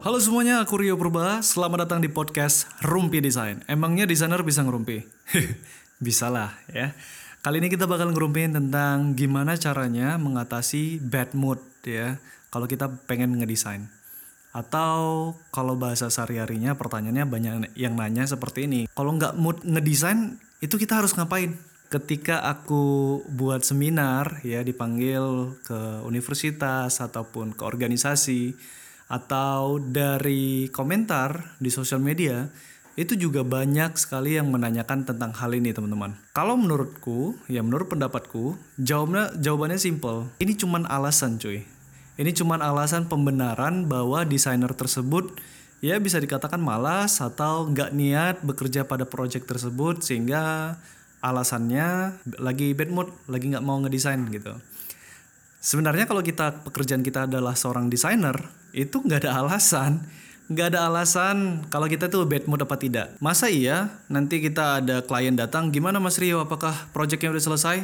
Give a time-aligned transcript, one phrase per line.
[0.00, 1.44] Halo semuanya, aku Rio Purba.
[1.44, 3.60] Selamat datang di podcast Rumpi Desain.
[3.68, 5.04] Emangnya desainer bisa ngerumpi?
[6.08, 6.96] bisa lah ya.
[7.44, 12.16] Kali ini kita bakal ngerumpiin tentang gimana caranya mengatasi bad mood ya.
[12.48, 13.92] Kalau kita pengen ngedesain.
[14.56, 18.88] Atau kalau bahasa sehari-harinya pertanyaannya banyak yang nanya seperti ini.
[18.96, 21.60] Kalau nggak mood ngedesain, itu kita harus ngapain?
[21.92, 28.79] Ketika aku buat seminar ya dipanggil ke universitas ataupun ke organisasi
[29.10, 32.46] atau dari komentar di sosial media
[32.94, 36.14] itu juga banyak sekali yang menanyakan tentang hal ini teman-teman.
[36.30, 40.30] Kalau menurutku, ya menurut pendapatku, jawabannya jawabannya simple.
[40.38, 41.66] Ini cuman alasan cuy.
[42.20, 45.32] Ini cuman alasan pembenaran bahwa desainer tersebut
[45.80, 50.76] ya bisa dikatakan malas atau nggak niat bekerja pada project tersebut sehingga
[51.24, 54.52] alasannya lagi bad mood, lagi nggak mau ngedesain gitu.
[55.60, 58.36] Sebenarnya kalau kita pekerjaan kita adalah seorang desainer,
[58.72, 60.02] itu nggak ada alasan.
[60.50, 63.14] Nggak ada alasan kalau kita tuh bad mood apa tidak.
[63.22, 67.76] Masa iya nanti kita ada klien datang, gimana Mas Rio, apakah projectnya udah selesai?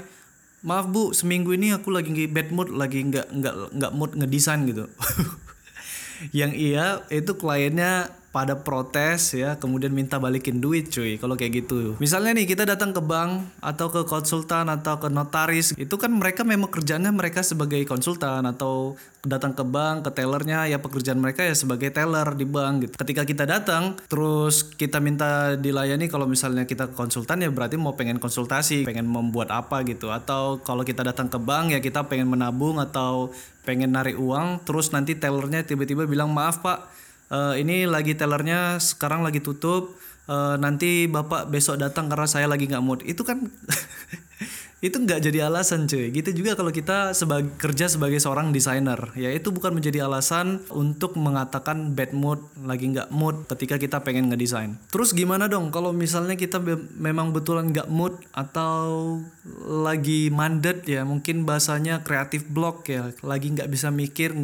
[0.67, 4.91] Maaf Bu, seminggu ini aku lagi bad mood, lagi nggak nggak nggak mood ngedesain gitu.
[6.39, 11.97] Yang iya itu kliennya pada protes ya kemudian minta balikin duit cuy kalau kayak gitu.
[11.97, 16.45] Misalnya nih kita datang ke bank atau ke konsultan atau ke notaris itu kan mereka
[16.45, 18.93] memang kerjanya mereka sebagai konsultan atau
[19.25, 22.95] datang ke bank ke tellernya ya pekerjaan mereka ya sebagai teller di bank gitu.
[23.01, 28.21] Ketika kita datang terus kita minta dilayani kalau misalnya kita konsultan ya berarti mau pengen
[28.21, 30.13] konsultasi pengen membuat apa gitu.
[30.13, 33.33] Atau kalau kita datang ke bank ya kita pengen menabung atau
[33.65, 39.23] pengen narik uang terus nanti tellernya tiba-tiba bilang maaf pak uh, ini lagi tellernya sekarang
[39.27, 39.97] lagi tutup.
[40.27, 43.01] Uh, nanti bapak besok datang karena saya lagi nggak mood.
[43.07, 43.47] Itu kan
[44.87, 46.11] itu nggak jadi alasan cuy.
[46.11, 48.99] Gitu juga kalau kita sebagai kerja sebagai seorang desainer.
[49.15, 54.35] Ya itu bukan menjadi alasan untuk mengatakan bad mood lagi nggak mood ketika kita pengen
[54.35, 54.75] ngedesain.
[54.91, 56.59] Terus gimana dong kalau misalnya kita
[56.99, 59.23] memang betulan nggak mood atau
[59.63, 63.15] lagi mandet ya mungkin bahasanya kreatif block ya.
[63.23, 64.35] Lagi nggak bisa mikir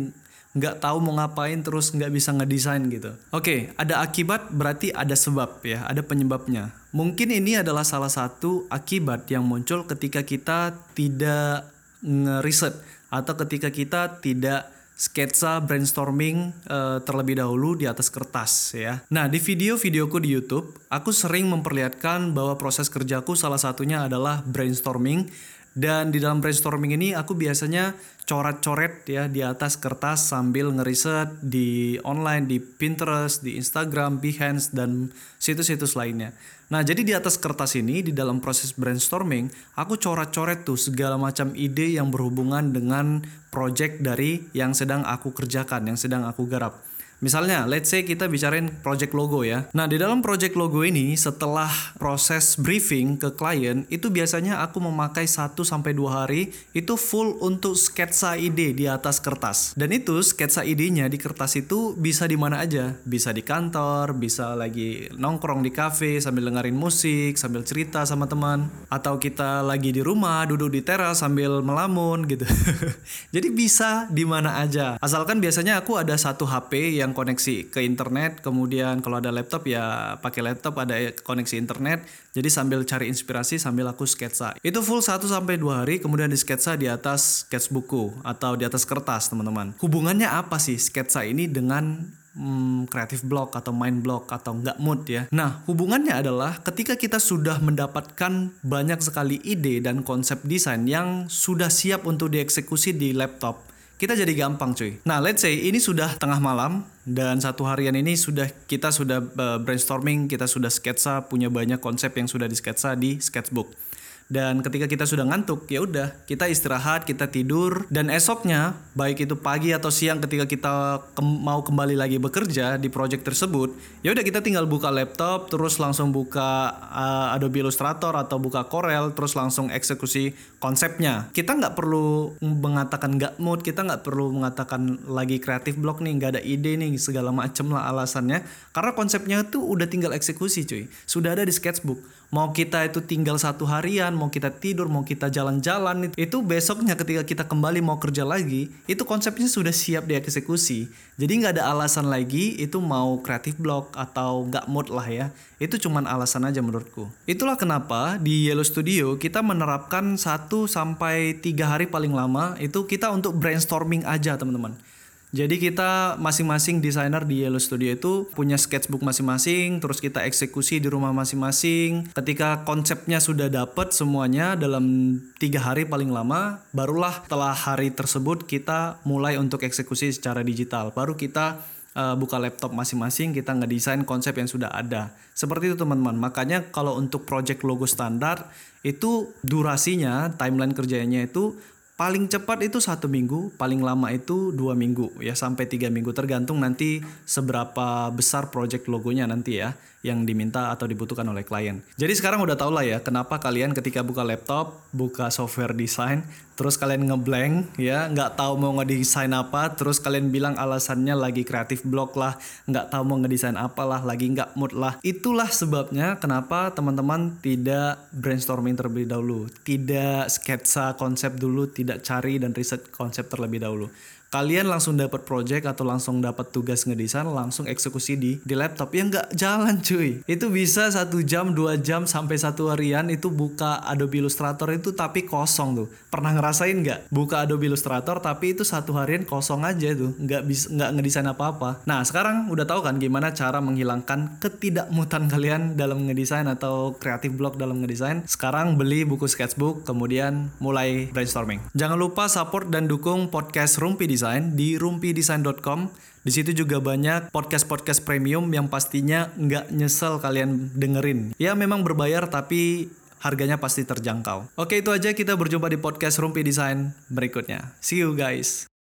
[0.52, 3.16] nggak tahu mau ngapain terus nggak bisa ngedesain gitu.
[3.32, 6.76] Oke, ada akibat berarti ada sebab ya, ada penyebabnya.
[6.92, 11.72] Mungkin ini adalah salah satu akibat yang muncul ketika kita tidak
[12.04, 12.76] ngeriset
[13.08, 19.00] atau ketika kita tidak sketsa brainstorming uh, terlebih dahulu di atas kertas ya.
[19.08, 25.26] Nah, di video-videoku di YouTube, aku sering memperlihatkan bahwa proses kerjaku salah satunya adalah brainstorming
[25.72, 27.96] dan di dalam brainstorming ini aku biasanya
[28.28, 35.10] coret-coret ya di atas kertas sambil ngeriset di online di Pinterest, di Instagram, Behance dan
[35.40, 36.36] situs-situs lainnya.
[36.72, 41.52] Nah, jadi di atas kertas ini di dalam proses brainstorming, aku coret-coret tuh segala macam
[41.52, 43.20] ide yang berhubungan dengan
[43.52, 46.80] project dari yang sedang aku kerjakan, yang sedang aku garap.
[47.22, 49.70] Misalnya, let's say kita bicarain project logo ya.
[49.70, 55.30] Nah, di dalam project logo ini setelah proses briefing ke klien, itu biasanya aku memakai
[55.30, 59.78] 1 sampai 2 hari itu full untuk sketsa ide di atas kertas.
[59.78, 62.98] Dan itu sketsa idenya di kertas itu bisa di mana aja.
[63.06, 68.66] Bisa di kantor, bisa lagi nongkrong di cafe sambil dengerin musik, sambil cerita sama teman,
[68.90, 72.50] atau kita lagi di rumah duduk di teras sambil melamun gitu.
[73.34, 74.98] Jadi bisa di mana aja.
[74.98, 80.16] Asalkan biasanya aku ada satu HP yang koneksi ke internet kemudian kalau ada laptop ya
[80.18, 82.04] pakai laptop ada koneksi internet.
[82.32, 84.56] Jadi sambil cari inspirasi sambil aku sketsa.
[84.64, 88.88] Itu full 1 sampai 2 hari kemudian di sketsa di atas sketchbookku atau di atas
[88.88, 89.76] kertas teman-teman.
[89.78, 95.04] Hubungannya apa sih sketsa ini dengan hmm, kreatif block atau mind block atau nggak mood
[95.08, 95.28] ya.
[95.32, 101.68] Nah, hubungannya adalah ketika kita sudah mendapatkan banyak sekali ide dan konsep desain yang sudah
[101.68, 103.71] siap untuk dieksekusi di laptop,
[104.02, 104.98] kita jadi gampang cuy.
[105.06, 109.58] Nah, let's say ini sudah tengah malam dan satu harian ini sudah kita sudah eh,
[109.62, 113.70] brainstorming, kita sudah sketsa, punya banyak konsep yang sudah disketsa di sketchbook
[114.28, 117.84] dan ketika kita sudah ngantuk ya udah kita istirahat kita tidur.
[117.92, 120.74] Dan esoknya baik itu pagi atau siang ketika kita
[121.12, 125.78] ke mau kembali lagi bekerja di project tersebut ya udah kita tinggal buka laptop terus
[125.78, 131.30] langsung buka uh, Adobe Illustrator atau buka Corel terus langsung eksekusi konsepnya.
[131.32, 136.30] Kita nggak perlu mengatakan nggak mood kita nggak perlu mengatakan lagi kreatif block nih nggak
[136.38, 138.44] ada ide nih segala macem lah alasannya.
[138.72, 140.84] Karena konsepnya tuh udah tinggal eksekusi cuy.
[141.04, 142.02] Sudah ada di sketchbook.
[142.32, 147.22] Mau kita itu tinggal satu harian mau kita tidur mau kita jalan-jalan itu besoknya ketika
[147.24, 150.92] kita kembali mau kerja lagi itu konsepnya sudah siap dieksekusi.
[151.16, 155.26] Jadi nggak ada alasan lagi itu mau kreatif block atau nggak mood lah ya.
[155.62, 157.10] Itu cuman alasan aja menurutku.
[157.28, 163.12] Itulah kenapa di Yellow Studio kita menerapkan 1 sampai tiga hari paling lama itu kita
[163.12, 164.78] untuk brainstorming aja teman-teman
[165.32, 170.92] Jadi kita masing-masing desainer di Yellow Studio itu punya sketchbook masing-masing, terus kita eksekusi di
[170.92, 172.12] rumah masing-masing.
[172.12, 179.00] Ketika konsepnya sudah dapat semuanya dalam tiga hari paling lama, barulah setelah hari tersebut kita
[179.08, 180.92] mulai untuk eksekusi secara digital.
[180.92, 181.64] Baru kita
[181.96, 185.16] uh, buka laptop masing-masing kita ngedesain konsep yang sudah ada.
[185.32, 186.16] Seperti itu teman-teman.
[186.16, 188.52] Makanya kalau untuk project logo standar
[188.82, 191.56] itu durasinya, timeline kerjanya itu
[192.02, 195.22] paling cepat itu satu minggu, paling lama itu dua minggu.
[195.22, 196.10] Ya sampai tiga minggu.
[196.10, 201.78] Tergantung nanti seberapa besar project logonya nanti ya yang diminta atau dibutuhkan oleh klien.
[201.94, 206.26] Jadi sekarang udah tau lah ya kenapa kalian ketika buka laptop, buka software design,
[206.58, 211.86] terus kalian ngeblank ya, nggak tahu mau ngedesain apa, terus kalian bilang alasannya lagi kreatif
[211.86, 212.34] block lah,
[212.66, 214.98] nggak tahu mau ngedesain apalah, lagi nggak mood lah.
[215.06, 222.50] Itulah sebabnya kenapa teman-teman tidak brainstorming terlebih dahulu, tidak sketsa konsep dulu, tidak cari dan
[222.50, 223.86] riset konsep terlebih dahulu
[224.32, 228.88] kalian langsung dapat project atau langsung dapat tugas ngedesain langsung eksekusi di di laptop.
[228.96, 230.24] Ya nggak jalan cuy.
[230.24, 235.28] Itu bisa satu jam dua jam sampai satu harian itu buka Adobe Illustrator itu tapi
[235.28, 235.88] kosong tuh.
[236.08, 237.12] Pernah ngerasain nggak?
[237.12, 240.16] Buka Adobe Illustrator tapi itu satu harian kosong aja tuh.
[240.16, 245.26] Nggak bisa nggak ngedesain apa apa nah sekarang udah tahu kan gimana cara menghilangkan ketidakmutan
[245.28, 248.24] kalian dalam ngedesain atau kreatif block dalam ngedesain?
[248.24, 251.60] Sekarang beli buku sketchbook kemudian mulai brainstorming.
[251.76, 255.90] Jangan lupa support dan dukung podcast Rumpi Design Design di rumpidesign.com.
[256.22, 261.34] Di situ juga banyak podcast-podcast premium yang pastinya nggak nyesel kalian dengerin.
[261.42, 262.86] Ya memang berbayar tapi
[263.18, 264.54] harganya pasti terjangkau.
[264.54, 267.74] Oke itu aja kita berjumpa di podcast Rumpi Design berikutnya.
[267.82, 268.71] See you guys.